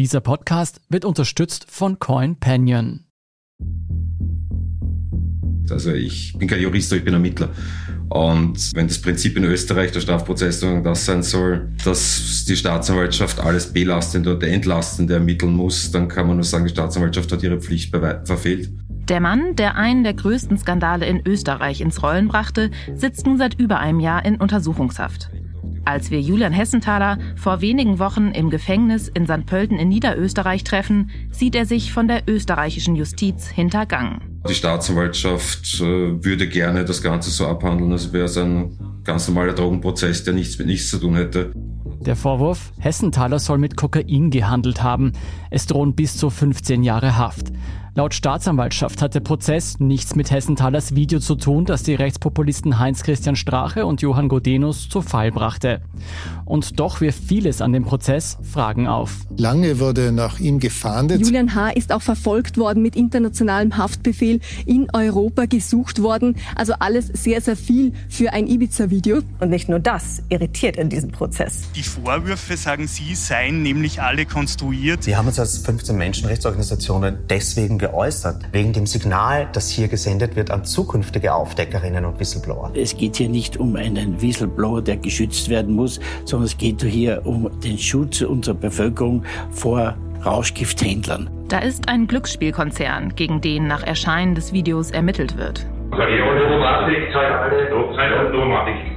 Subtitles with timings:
[0.00, 3.04] Dieser Podcast wird unterstützt von CoinPanion.
[5.68, 7.50] Also ich bin kein Jurist, ich bin Ermittler.
[8.08, 13.74] Und wenn das Prinzip in Österreich der Strafprozessordnung das sein soll, dass die Staatsanwaltschaft alles
[13.74, 17.94] belastende oder entlastende ermitteln muss, dann kann man nur sagen, die Staatsanwaltschaft hat ihre Pflicht
[18.24, 18.70] verfehlt.
[19.10, 23.60] Der Mann, der einen der größten Skandale in Österreich ins Rollen brachte, sitzt nun seit
[23.60, 25.28] über einem Jahr in Untersuchungshaft.
[25.84, 29.46] Als wir Julian Hessenthaler vor wenigen Wochen im Gefängnis in St.
[29.46, 34.20] Pölten in Niederösterreich treffen, sieht er sich von der österreichischen Justiz hintergangen.
[34.48, 39.52] Die Staatsanwaltschaft äh, würde gerne das Ganze so abhandeln, als wäre es ein ganz normaler
[39.52, 41.52] Drogenprozess, der nichts mit nichts zu tun hätte.
[42.00, 45.12] Der Vorwurf, Hessenthaler soll mit Kokain gehandelt haben.
[45.50, 47.48] Es drohen bis zu 15 Jahre Haft.
[47.96, 53.34] Laut Staatsanwaltschaft hat der Prozess nichts mit Hessenthalers Video zu tun, das die Rechtspopulisten Heinz-Christian
[53.34, 55.80] Strache und Johann Godenus zu Fall brachte.
[56.44, 59.16] Und doch wirft vieles an dem Prozess Fragen auf.
[59.36, 61.20] Lange wurde nach ihm gefahndet.
[61.20, 61.70] Julian H.
[61.70, 66.36] ist auch verfolgt worden mit internationalem Haftbefehl, in Europa gesucht worden.
[66.54, 69.22] Also alles sehr, sehr viel für ein Ibiza-Video.
[69.40, 71.62] Und nicht nur das irritiert in diesem Prozess.
[71.74, 75.08] Die Vorwürfe, sagen Sie, seien nämlich alle konstruiert.
[75.08, 80.50] Wir haben uns als 15 Menschenrechtsorganisationen deswegen geäußert, wegen dem Signal, das hier gesendet wird
[80.50, 82.70] an zukünftige Aufdeckerinnen und Whistleblower.
[82.74, 87.22] Es geht hier nicht um einen Whistleblower, der geschützt werden muss, sondern es geht hier
[87.24, 91.30] um den Schutz unserer Bevölkerung vor Rauschgifthändlern.
[91.48, 95.66] Da ist ein Glücksspielkonzern, gegen den nach Erscheinen des Videos ermittelt wird.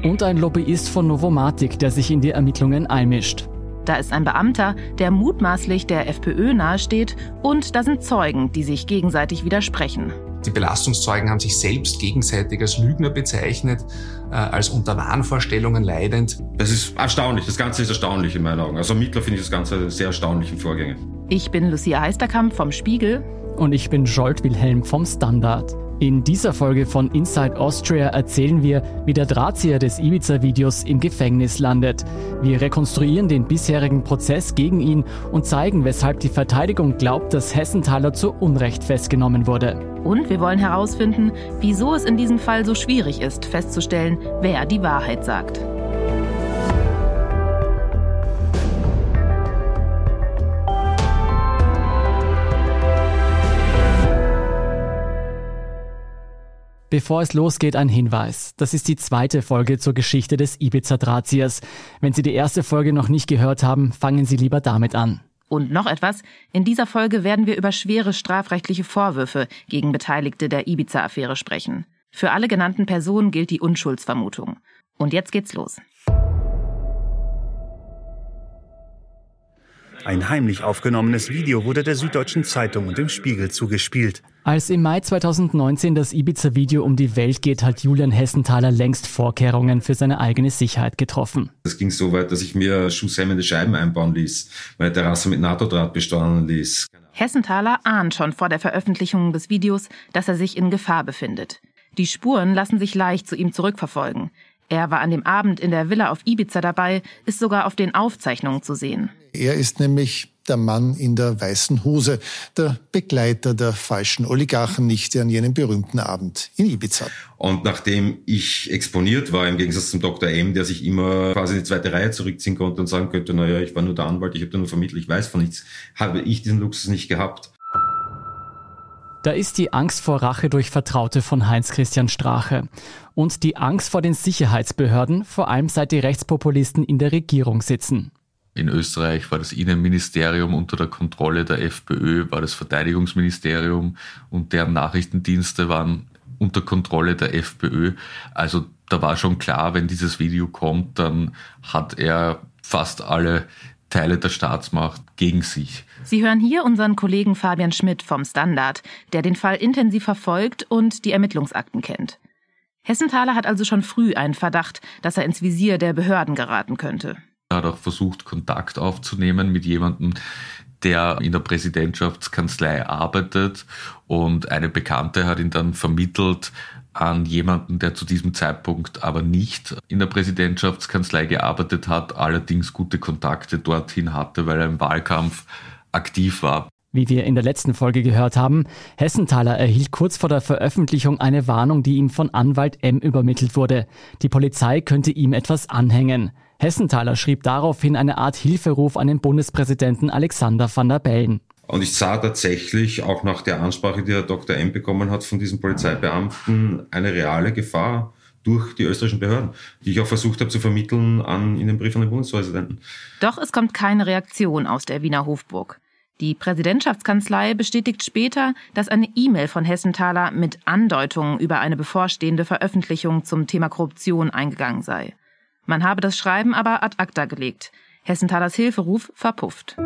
[0.04, 3.48] Und ein Lobbyist von Novomatic, der sich in die Ermittlungen einmischt.
[3.86, 8.88] Da ist ein Beamter, der mutmaßlich der FPÖ nahesteht und da sind Zeugen, die sich
[8.88, 10.14] gegenseitig widersprechen.
[10.45, 13.86] Die Belastungszeugen haben sich selbst gegenseitig als Lügner bezeichnet,
[14.30, 16.39] äh, als unter Wahnvorstellungen leidend.
[16.58, 18.78] Das ist erstaunlich, das Ganze ist erstaunlich in meinen Augen.
[18.78, 20.98] Also Mittler finde ich das Ganze sehr erstaunlichen Vorgänge.
[21.30, 23.23] Ich bin Lucia Heisterkamp vom Spiegel.
[23.56, 25.76] Und ich bin Jolt Wilhelm vom Standard.
[26.04, 31.60] In dieser Folge von Inside Austria erzählen wir, wie der Drahtzieher des Ibiza-Videos im Gefängnis
[31.60, 32.04] landet.
[32.42, 38.11] Wir rekonstruieren den bisherigen Prozess gegen ihn und zeigen, weshalb die Verteidigung glaubt, dass Hessenthaler
[38.11, 39.80] zu Unrecht festgenommen wurde.
[40.04, 44.82] Und wir wollen herausfinden, wieso es in diesem Fall so schwierig ist, festzustellen, wer die
[44.82, 45.61] Wahrheit sagt.
[56.93, 58.54] Bevor es losgeht, ein Hinweis.
[58.55, 61.61] Das ist die zweite Folge zur Geschichte des Ibiza-Drahtziehers.
[62.02, 65.20] Wenn Sie die erste Folge noch nicht gehört haben, fangen Sie lieber damit an.
[65.48, 66.21] Und noch etwas.
[66.52, 71.87] In dieser Folge werden wir über schwere strafrechtliche Vorwürfe gegen Beteiligte der Ibiza-Affäre sprechen.
[72.11, 74.58] Für alle genannten Personen gilt die Unschuldsvermutung.
[74.99, 75.77] Und jetzt geht's los.
[80.05, 84.21] Ein heimlich aufgenommenes Video wurde der Süddeutschen Zeitung und dem Spiegel zugespielt.
[84.43, 89.80] Als im Mai 2019 das Ibiza-Video um die Welt geht, hat Julian Hessenthaler längst Vorkehrungen
[89.80, 91.52] für seine eigene Sicherheit getroffen.
[91.64, 95.93] Es ging so weit, dass ich mir schusshemmende Scheiben einbauen ließ, meine Terrasse mit NATO-Draht
[95.93, 96.87] besteuern ließ.
[97.11, 101.61] Hessenthaler ahnt schon vor der Veröffentlichung des Videos, dass er sich in Gefahr befindet.
[101.97, 104.31] Die Spuren lassen sich leicht zu ihm zurückverfolgen.
[104.70, 107.94] Er war an dem Abend in der Villa auf Ibiza dabei, ist sogar auf den
[107.94, 109.10] Aufzeichnungen zu sehen.
[109.34, 112.20] Er ist nämlich der Mann in der weißen Hose,
[112.58, 117.08] der Begleiter der falschen Oligarchennichte an jenem berühmten Abend in Ibiza.
[117.38, 120.30] Und nachdem ich exponiert war, im Gegensatz zum Dr.
[120.30, 123.60] M, der sich immer quasi in die zweite Reihe zurückziehen konnte und sagen könnte, naja,
[123.60, 126.42] ich war nur der Anwalt, ich habe nur vermittelt, ich weiß von nichts, habe ich
[126.42, 127.52] diesen Luxus nicht gehabt.
[129.24, 132.68] Da ist die Angst vor Rache durch Vertraute von Heinz-Christian Strache
[133.16, 138.12] und die Angst vor den Sicherheitsbehörden, vor allem seit die Rechtspopulisten in der Regierung sitzen.
[138.56, 143.98] In Österreich war das Innenministerium unter der Kontrolle der FPÖ, war das Verteidigungsministerium
[144.30, 146.07] und deren Nachrichtendienste waren
[146.38, 147.94] unter Kontrolle der FPÖ.
[148.34, 153.48] Also da war schon klar, wenn dieses Video kommt, dann hat er fast alle
[153.90, 155.86] Teile der Staatsmacht gegen sich.
[156.04, 158.83] Sie hören hier unseren Kollegen Fabian Schmidt vom Standard,
[159.13, 162.19] der den Fall intensiv verfolgt und die Ermittlungsakten kennt.
[162.83, 167.18] Hessenthaler hat also schon früh einen Verdacht, dass er ins Visier der Behörden geraten könnte.
[167.50, 170.13] Er hat auch versucht, Kontakt aufzunehmen mit jemandem,
[170.83, 173.65] der in der Präsidentschaftskanzlei arbeitet
[174.07, 176.51] und eine Bekannte hat ihn dann vermittelt
[176.91, 183.00] an jemanden, der zu diesem Zeitpunkt aber nicht in der Präsidentschaftskanzlei gearbeitet hat, allerdings gute
[183.00, 185.45] Kontakte dorthin hatte, weil er im Wahlkampf
[185.91, 186.69] aktiv war.
[186.95, 188.66] Wie wir in der letzten Folge gehört haben,
[188.98, 193.88] Hessenthaler erhielt kurz vor der Veröffentlichung eine Warnung, die ihm von Anwalt M übermittelt wurde.
[194.22, 196.30] Die Polizei könnte ihm etwas anhängen.
[196.60, 201.42] Hessenthaler schrieb daraufhin eine Art Hilferuf an den Bundespräsidenten Alexander van der Bellen.
[201.66, 204.56] Und ich sah tatsächlich auch nach der Ansprache, die Herr Dr.
[204.56, 208.13] M bekommen hat von diesem Polizeibeamten, eine reale Gefahr
[208.44, 209.50] durch die österreichischen Behörden,
[209.84, 212.81] die ich auch versucht habe zu vermitteln an, in dem Brief an den Bundespräsidenten.
[213.19, 215.80] Doch es kommt keine Reaktion aus der Wiener Hofburg.
[216.19, 223.24] Die Präsidentschaftskanzlei bestätigt später, dass eine E-Mail von Hessenthaler mit Andeutungen über eine bevorstehende Veröffentlichung
[223.24, 225.15] zum Thema Korruption eingegangen sei.
[225.65, 227.71] Man habe das Schreiben aber ad acta gelegt.
[228.04, 229.77] Hessenthalers Hilferuf verpufft.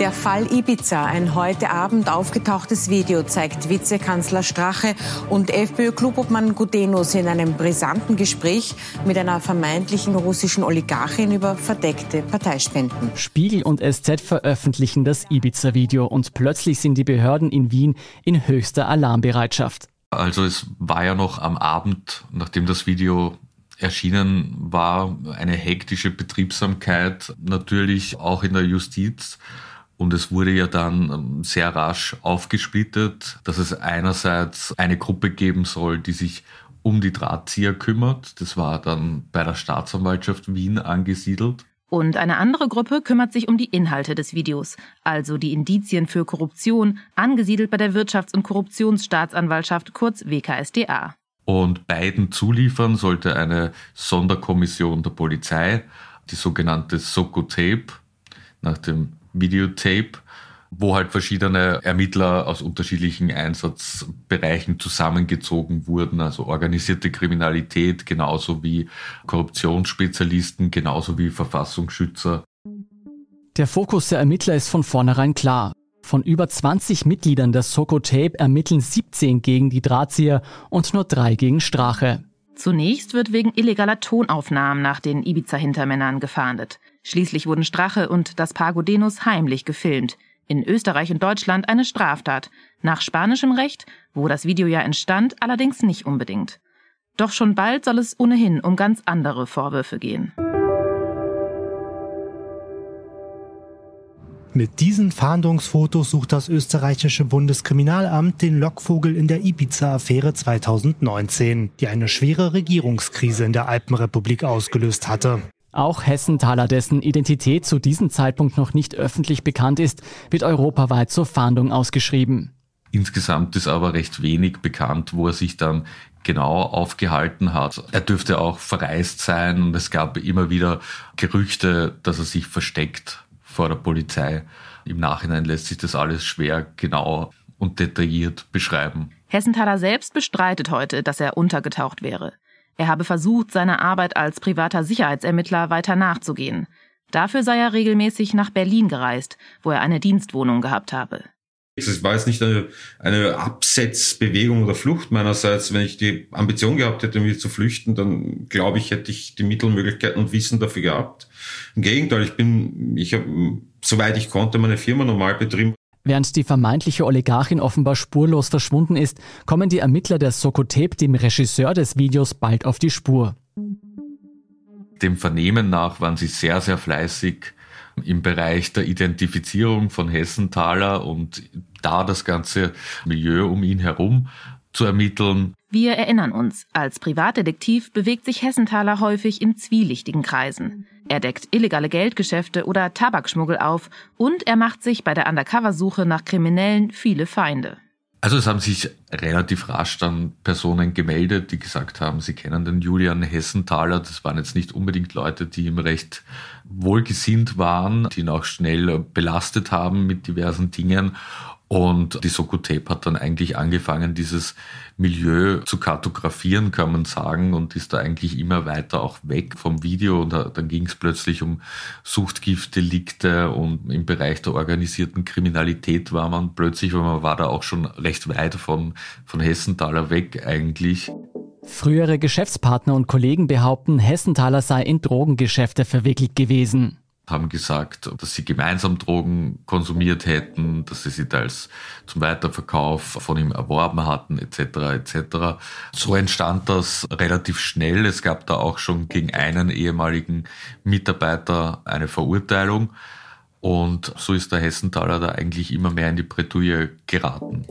[0.00, 4.94] Der Fall Ibiza, ein heute Abend aufgetauchtes Video, zeigt Vizekanzler Strache
[5.28, 8.74] und FPÖ-Klubobmann Gudenus in einem brisanten Gespräch
[9.04, 13.12] mit einer vermeintlichen russischen Oligarchin über verdeckte Parteispenden.
[13.14, 17.94] Spiegel und SZ veröffentlichen das Ibiza-Video und plötzlich sind die Behörden in Wien
[18.24, 19.88] in höchster Alarmbereitschaft.
[20.08, 23.36] Also es war ja noch am Abend, nachdem das Video
[23.76, 29.38] erschienen war, eine hektische Betriebsamkeit natürlich auch in der Justiz.
[30.00, 35.66] Und es wurde ja dann ähm, sehr rasch aufgesplittet, dass es einerseits eine Gruppe geben
[35.66, 36.42] soll, die sich
[36.80, 38.40] um die Drahtzieher kümmert.
[38.40, 41.66] Das war dann bei der Staatsanwaltschaft Wien angesiedelt.
[41.90, 46.24] Und eine andere Gruppe kümmert sich um die Inhalte des Videos, also die Indizien für
[46.24, 51.14] Korruption, angesiedelt bei der Wirtschafts- und Korruptionsstaatsanwaltschaft kurz WKSDA.
[51.44, 55.84] Und beiden zuliefern sollte eine Sonderkommission der Polizei,
[56.30, 57.84] die sogenannte Soko Tape,
[58.62, 60.12] nach dem Videotape,
[60.70, 68.88] wo halt verschiedene Ermittler aus unterschiedlichen Einsatzbereichen zusammengezogen wurden, also organisierte Kriminalität, genauso wie
[69.26, 72.44] Korruptionsspezialisten, genauso wie Verfassungsschützer.
[73.56, 75.72] Der Fokus der Ermittler ist von vornherein klar.
[76.02, 81.34] Von über 20 Mitgliedern der Soko Tape ermitteln 17 gegen die Drahtzieher und nur drei
[81.34, 82.24] gegen Strache.
[82.54, 86.78] Zunächst wird wegen illegaler Tonaufnahmen nach den Ibiza-Hintermännern gefahndet.
[87.02, 90.18] Schließlich wurden Strache und das Pagodenus heimlich gefilmt.
[90.46, 92.50] In Österreich und Deutschland eine Straftat.
[92.82, 96.60] Nach spanischem Recht, wo das Video ja entstand, allerdings nicht unbedingt.
[97.16, 100.32] Doch schon bald soll es ohnehin um ganz andere Vorwürfe gehen.
[104.52, 112.08] Mit diesen Fahndungsfotos sucht das österreichische Bundeskriminalamt den Lockvogel in der Ibiza-Affäre 2019, die eine
[112.08, 115.40] schwere Regierungskrise in der Alpenrepublik ausgelöst hatte.
[115.72, 121.26] Auch Hessenthaler, dessen Identität zu diesem Zeitpunkt noch nicht öffentlich bekannt ist, wird europaweit zur
[121.26, 122.52] Fahndung ausgeschrieben.
[122.90, 125.86] Insgesamt ist aber recht wenig bekannt, wo er sich dann
[126.24, 127.82] genau aufgehalten hat.
[127.92, 130.80] Er dürfte auch verreist sein und es gab immer wieder
[131.16, 134.42] Gerüchte, dass er sich versteckt vor der Polizei.
[134.84, 139.10] Im Nachhinein lässt sich das alles schwer genau und detailliert beschreiben.
[139.26, 142.32] Hessenthaler selbst bestreitet heute, dass er untergetaucht wäre.
[142.80, 146.66] Er habe versucht, seiner Arbeit als privater Sicherheitsermittler weiter nachzugehen.
[147.10, 151.24] Dafür sei er regelmäßig nach Berlin gereist, wo er eine Dienstwohnung gehabt habe.
[151.76, 152.68] Es war jetzt nicht eine,
[152.98, 155.74] eine Absetzbewegung oder Flucht meinerseits.
[155.74, 159.42] Wenn ich die Ambition gehabt hätte, mich zu flüchten, dann glaube ich, hätte ich die
[159.42, 161.28] Mittelmöglichkeiten und Wissen dafür gehabt.
[161.76, 163.26] Im Gegenteil, ich bin, ich habe,
[163.84, 165.74] soweit ich konnte, meine Firma normal betrieben.
[166.02, 171.74] Während die vermeintliche Oligarchin offenbar spurlos verschwunden ist, kommen die Ermittler der Sokotep dem Regisseur
[171.74, 173.36] des Videos bald auf die Spur.
[175.02, 177.52] Dem Vernehmen nach waren sie sehr, sehr fleißig
[178.04, 181.42] im Bereich der Identifizierung von Hessenthaler und
[181.82, 182.72] da das ganze
[183.04, 184.28] Milieu um ihn herum
[184.72, 185.54] zu ermitteln.
[185.70, 190.86] Wir erinnern uns, als Privatdetektiv bewegt sich Hessenthaler häufig in zwielichtigen Kreisen.
[191.10, 196.24] Er deckt illegale Geldgeschäfte oder Tabakschmuggel auf und er macht sich bei der Undercover-Suche nach
[196.24, 197.78] Kriminellen viele Feinde.
[198.20, 202.80] Also es haben sich relativ rasch dann Personen gemeldet, die gesagt haben, sie kennen den
[202.80, 203.98] Julian Hessenthaler.
[203.98, 206.22] Das waren jetzt nicht unbedingt Leute, die ihm recht
[206.62, 211.16] wohlgesinnt waren, die ihn auch schnell belastet haben mit diversen Dingen.
[211.72, 214.56] Und die Soko Tape hat dann eigentlich angefangen, dieses
[214.96, 219.84] Milieu zu kartografieren, kann man sagen, und ist da eigentlich immer weiter auch weg vom
[219.84, 220.20] Video.
[220.20, 221.62] Und dann ging es plötzlich um
[222.02, 227.62] Suchtgiftdelikte und im Bereich der organisierten Kriminalität war man plötzlich, weil man war da auch
[227.62, 231.12] schon recht weit von, von Hessenthaler weg eigentlich.
[231.62, 236.98] Frühere Geschäftspartner und Kollegen behaupten, Hessenthaler sei in Drogengeschäfte verwickelt gewesen
[237.30, 241.68] haben gesagt, dass sie gemeinsam Drogen konsumiert hätten, dass sie sie teils
[242.06, 244.58] zum Weiterverkauf von ihm erworben hatten, etc.
[244.94, 245.60] etc.
[245.92, 248.06] So entstand das relativ schnell.
[248.06, 250.44] Es gab da auch schon gegen einen ehemaligen
[250.84, 252.90] Mitarbeiter eine Verurteilung.
[253.60, 257.66] Und so ist der Hessenthaler da eigentlich immer mehr in die Bredouille geraten.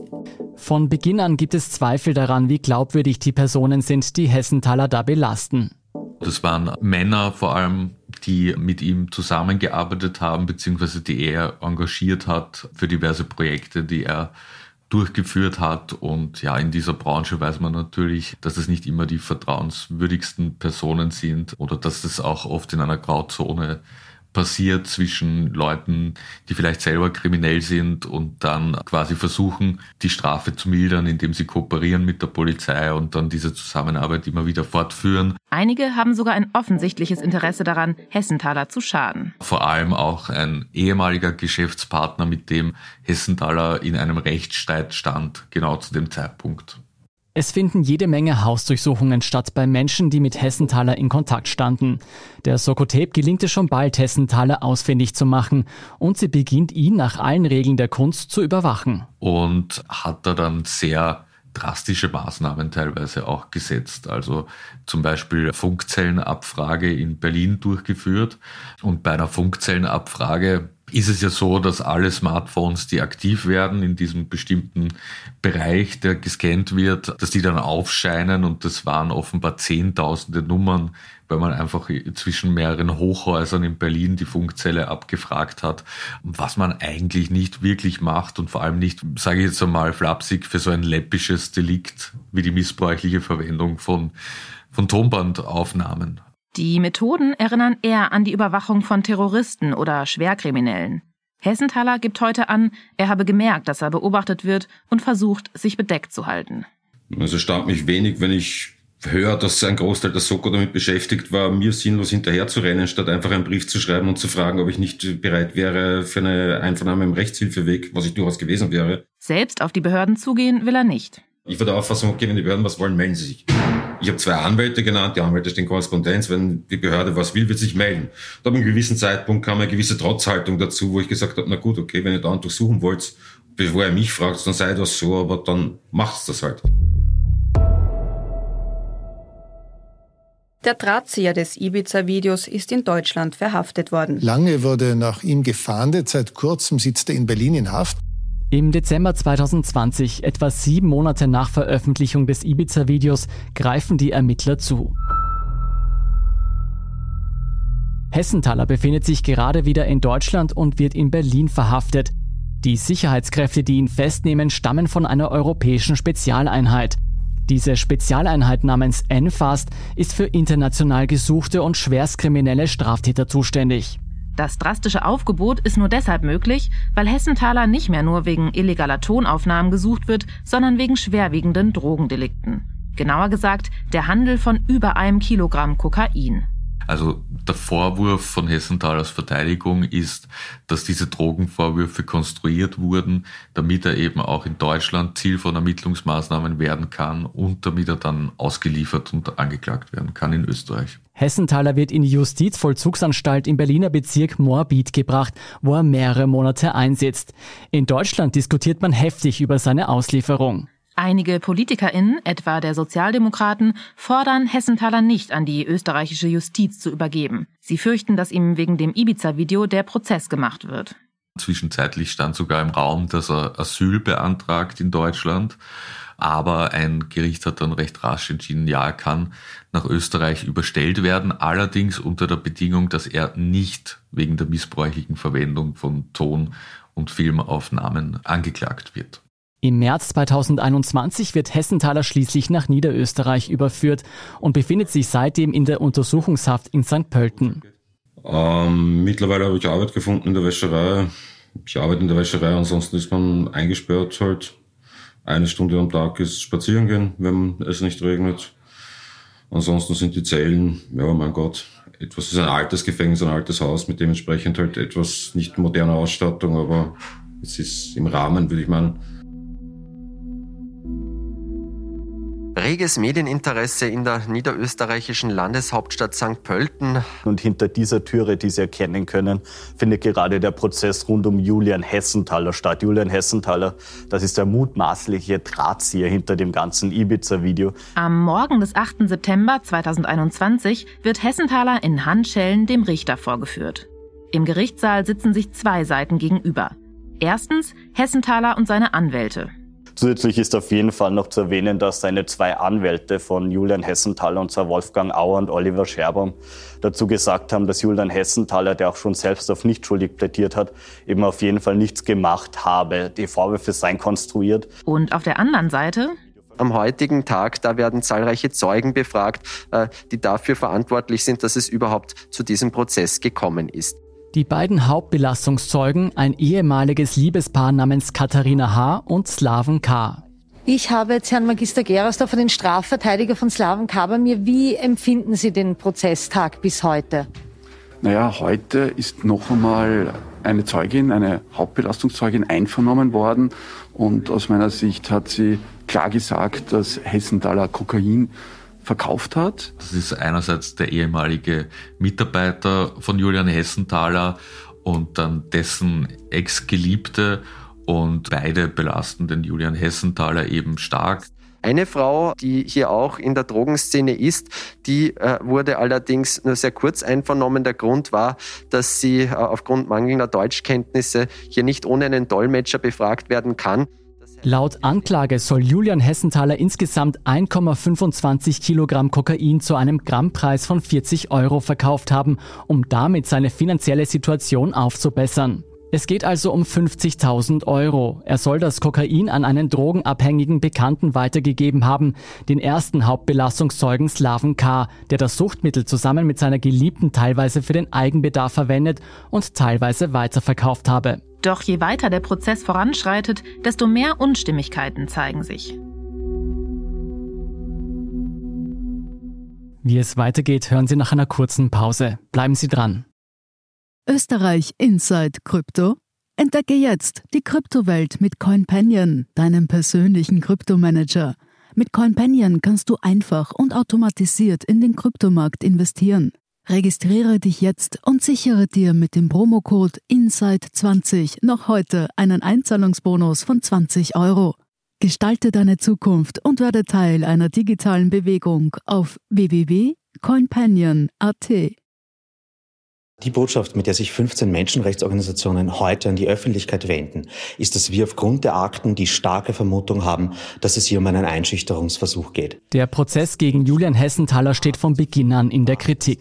[0.56, 5.02] Von Beginn an gibt es Zweifel daran, wie glaubwürdig die Personen sind, die Hessenthaler da
[5.02, 5.72] belasten.
[6.20, 12.68] Das waren Männer vor allem, die mit ihm zusammengearbeitet haben, beziehungsweise die er engagiert hat
[12.74, 14.32] für diverse Projekte, die er
[14.90, 15.92] durchgeführt hat.
[15.92, 21.10] Und ja, in dieser Branche weiß man natürlich, dass es nicht immer die vertrauenswürdigsten Personen
[21.10, 23.80] sind oder dass es auch oft in einer Grauzone
[24.32, 26.14] passiert zwischen Leuten,
[26.48, 31.44] die vielleicht selber kriminell sind und dann quasi versuchen, die Strafe zu mildern, indem sie
[31.44, 35.36] kooperieren mit der Polizei und dann diese Zusammenarbeit immer wieder fortführen.
[35.50, 39.34] Einige haben sogar ein offensichtliches Interesse daran, Hessenthaler zu schaden.
[39.40, 45.92] Vor allem auch ein ehemaliger Geschäftspartner, mit dem Hessenthaler in einem Rechtsstreit stand, genau zu
[45.92, 46.80] dem Zeitpunkt.
[47.32, 52.00] Es finden jede Menge Hausdurchsuchungen statt bei Menschen, die mit Hessenthaler in Kontakt standen.
[52.44, 55.64] Der Sokotep gelingt es schon bald, Hessenthaler ausfindig zu machen
[56.00, 59.06] und sie beginnt ihn nach allen Regeln der Kunst zu überwachen.
[59.20, 64.08] Und hat da dann sehr drastische Maßnahmen teilweise auch gesetzt.
[64.08, 64.46] Also
[64.86, 68.38] zum Beispiel Funkzellenabfrage in Berlin durchgeführt.
[68.82, 73.96] Und bei einer Funkzellenabfrage ist es ja so, dass alle Smartphones, die aktiv werden in
[73.96, 74.88] diesem bestimmten
[75.42, 80.90] Bereich, der gescannt wird, dass die dann aufscheinen und das waren offenbar zehntausende Nummern,
[81.28, 85.84] weil man einfach zwischen mehreren Hochhäusern in Berlin die Funkzelle abgefragt hat,
[86.22, 90.44] was man eigentlich nicht wirklich macht und vor allem nicht, sage ich jetzt einmal flapsig,
[90.46, 94.10] für so ein läppisches Delikt wie die missbräuchliche Verwendung von,
[94.70, 96.20] von Tonbandaufnahmen.
[96.56, 101.02] Die Methoden erinnern eher an die Überwachung von Terroristen oder Schwerkriminellen.
[101.38, 106.12] Hessenthaler gibt heute an, er habe gemerkt, dass er beobachtet wird und versucht, sich bedeckt
[106.12, 106.66] zu halten.
[107.18, 111.50] Also staunt mich wenig, wenn ich höre, dass ein Großteil der Soko damit beschäftigt war,
[111.50, 114.68] mir sinnlos hinterher zu rennen, statt einfach einen Brief zu schreiben und zu fragen, ob
[114.68, 119.04] ich nicht bereit wäre für eine Einvernahme im Rechtshilfeweg, was ich durchaus gewesen wäre.
[119.18, 121.22] Selbst auf die Behörden zugehen will er nicht.
[121.46, 123.46] Ich war der Auffassung, okay, wenn die Behörden was wollen, melden sie sich.
[124.02, 127.58] Ich habe zwei Anwälte genannt, die Anwälte stehen Korrespondenz, wenn die Behörde was will, wird
[127.58, 128.08] sich melden.
[128.42, 131.56] Da ab einem gewissen Zeitpunkt kam eine gewisse Trotzhaltung dazu, wo ich gesagt habe, na
[131.56, 133.12] gut, okay, wenn ihr da untersuchen wollt,
[133.56, 136.62] bevor ihr mich fragt, dann sei das so, aber dann macht's das halt.
[140.64, 144.18] Der Drahtzieher des Ibiza-Videos ist in Deutschland verhaftet worden.
[144.20, 147.98] Lange wurde nach ihm gefahndet, seit kurzem sitzt er in Berlin in Haft.
[148.52, 154.92] Im Dezember 2020, etwa sieben Monate nach Veröffentlichung des Ibiza-Videos, greifen die Ermittler zu.
[158.10, 162.10] Hessenthaler befindet sich gerade wieder in Deutschland und wird in Berlin verhaftet.
[162.64, 166.96] Die Sicherheitskräfte, die ihn festnehmen, stammen von einer europäischen Spezialeinheit.
[167.48, 174.00] Diese Spezialeinheit namens NFAST ist für international gesuchte und schwerstkriminelle Straftäter zuständig.
[174.36, 179.70] Das drastische Aufgebot ist nur deshalb möglich, weil Hessenthaler nicht mehr nur wegen illegaler Tonaufnahmen
[179.70, 182.62] gesucht wird, sondern wegen schwerwiegenden Drogendelikten.
[182.96, 186.46] Genauer gesagt, der Handel von über einem Kilogramm Kokain.
[186.90, 190.26] Also der Vorwurf von Hessenthalers Verteidigung ist,
[190.66, 196.90] dass diese Drogenvorwürfe konstruiert wurden, damit er eben auch in Deutschland Ziel von Ermittlungsmaßnahmen werden
[196.90, 200.98] kann und damit er dann ausgeliefert und angeklagt werden kann in Österreich.
[201.12, 207.34] Hessenthaler wird in die Justizvollzugsanstalt im Berliner Bezirk Moabit gebracht, wo er mehrere Monate einsitzt.
[207.70, 210.66] In Deutschland diskutiert man heftig über seine Auslieferung.
[211.02, 217.46] Einige PolitikerInnen, etwa der Sozialdemokraten, fordern Hessenthaler nicht an die österreichische Justiz zu übergeben.
[217.58, 220.96] Sie fürchten, dass ihm wegen dem Ibiza-Video der Prozess gemacht wird.
[221.38, 225.56] Zwischenzeitlich stand sogar im Raum, dass er Asyl beantragt in Deutschland.
[226.18, 229.32] Aber ein Gericht hat dann recht rasch entschieden, ja, er kann
[229.72, 235.76] nach Österreich überstellt werden, allerdings unter der Bedingung, dass er nicht wegen der missbräuchlichen Verwendung
[235.76, 236.52] von Ton-
[236.92, 239.22] und Filmaufnahmen angeklagt wird.
[239.62, 244.04] Im März 2021 wird Hessenthaler schließlich nach Niederösterreich überführt
[244.40, 247.10] und befindet sich seitdem in der Untersuchungshaft in St.
[247.10, 247.60] Pölten.
[248.24, 251.08] Ähm, mittlerweile habe ich Arbeit gefunden in der Wäscherei.
[251.66, 254.54] Ich arbeite in der Wäscherei, ansonsten ist man eingesperrt halt.
[255.24, 258.54] Eine Stunde am Tag ist spazieren gehen, wenn es nicht regnet.
[259.50, 261.66] Ansonsten sind die Zellen, ja mein Gott,
[261.98, 266.56] etwas ist ein altes Gefängnis, ein altes Haus mit dementsprechend halt etwas nicht moderner Ausstattung,
[266.56, 266.94] aber
[267.42, 269.19] es ist im Rahmen, würde ich meinen.
[272.70, 276.44] Reges Medieninteresse in der niederösterreichischen Landeshauptstadt St.
[276.44, 277.02] Pölten.
[277.24, 279.40] Und hinter dieser Türe, die Sie erkennen können,
[279.76, 282.84] findet gerade der Prozess rund um Julian Hessenthaler statt.
[282.84, 283.74] Julian Hessenthaler,
[284.08, 287.72] das ist der mutmaßliche Drahtzieher hinter dem ganzen Ibiza-Video.
[287.96, 289.08] Am Morgen des 8.
[289.08, 293.88] September 2021 wird Hessenthaler in Handschellen dem Richter vorgeführt.
[294.30, 296.76] Im Gerichtssaal sitzen sich zwei Seiten gegenüber.
[297.18, 299.50] Erstens Hessenthaler und seine Anwälte.
[300.00, 304.40] Zusätzlich ist auf jeden Fall noch zu erwähnen, dass seine zwei Anwälte von Julian Hessenthaler
[304.40, 306.32] und zwar Wolfgang Auer und Oliver Scherbaum
[306.80, 310.72] dazu gesagt haben, dass Julian Hessenthaler, der auch schon selbst auf nicht schuldig plädiert hat,
[311.06, 313.12] eben auf jeden Fall nichts gemacht habe.
[313.14, 314.68] Die Vorwürfe seien konstruiert.
[314.86, 316.08] Und auf der anderen Seite
[316.56, 321.68] am heutigen Tag, da werden zahlreiche Zeugen befragt, äh, die dafür verantwortlich sind, dass es
[321.68, 323.98] überhaupt zu diesem Prozess gekommen ist.
[324.36, 329.02] Die beiden Hauptbelastungszeugen, ein ehemaliges Liebespaar namens Katharina H.
[329.04, 330.22] und Slaven K.
[330.64, 334.06] Ich habe jetzt Herrn Magister Gerasdorfer, den Strafverteidiger von Slaven K.
[334.06, 334.46] bei mir.
[334.46, 337.26] Wie empfinden Sie den Prozesstag bis heute?
[338.02, 343.50] Naja, heute ist noch einmal eine Zeugin, eine Hauptbelastungszeugin einvernommen worden.
[343.94, 345.58] Und aus meiner Sicht hat sie
[345.88, 348.30] klar gesagt, dass Hessenthaler Kokain
[348.82, 349.72] verkauft hat.
[349.78, 351.68] Das ist einerseits der ehemalige
[351.98, 354.38] Mitarbeiter von Julian Hessenthaler
[354.82, 357.42] und dann dessen Ex-Geliebte
[357.86, 361.26] und beide belasten den Julian Hessenthaler eben stark.
[361.62, 364.48] Eine Frau, die hier auch in der Drogenszene ist,
[364.86, 367.64] die äh, wurde allerdings nur sehr kurz einvernommen.
[367.64, 368.38] Der Grund war,
[368.70, 373.88] dass sie äh, aufgrund mangelnder Deutschkenntnisse hier nicht ohne einen Dolmetscher befragt werden kann.
[374.42, 381.60] Laut Anklage soll Julian Hessenthaler insgesamt 1,25 Kilogramm Kokain zu einem Grammpreis von 40 Euro
[381.60, 385.64] verkauft haben, um damit seine finanzielle Situation aufzubessern.
[385.92, 388.22] Es geht also um 50.000 Euro.
[388.24, 392.14] Er soll das Kokain an einen drogenabhängigen Bekannten weitergegeben haben,
[392.48, 397.92] den ersten Hauptbelastungszeugen Slaven K., der das Suchtmittel zusammen mit seiner Geliebten teilweise für den
[397.92, 401.20] Eigenbedarf verwendet und teilweise weiterverkauft habe.
[401.42, 405.78] Doch je weiter der Prozess voranschreitet, desto mehr Unstimmigkeiten zeigen sich.
[409.82, 412.18] Wie es weitergeht, hören Sie nach einer kurzen Pause.
[412.32, 413.06] Bleiben Sie dran.
[414.08, 415.96] Österreich Inside Krypto?
[416.36, 421.34] Entdecke jetzt die Kryptowelt mit CoinPanion, deinem persönlichen Kryptomanager.
[421.74, 426.32] Mit CoinPanion kannst du einfach und automatisiert in den Kryptomarkt investieren.
[426.70, 433.60] Registriere dich jetzt und sichere dir mit dem Promocode INSIDE20 noch heute einen Einzahlungsbonus von
[433.60, 434.54] 20 Euro.
[435.00, 441.50] Gestalte deine Zukunft und werde Teil einer digitalen Bewegung auf www.coinpanion.at.
[443.22, 447.28] Die Botschaft, mit der sich 15 Menschenrechtsorganisationen heute an die Öffentlichkeit wenden,
[447.58, 450.30] ist, dass wir aufgrund der Akten die starke Vermutung haben,
[450.62, 452.62] dass es hier um einen Einschüchterungsversuch geht.
[452.72, 456.20] Der Prozess gegen Julian Hessenthaler steht von Beginn an in der Kritik.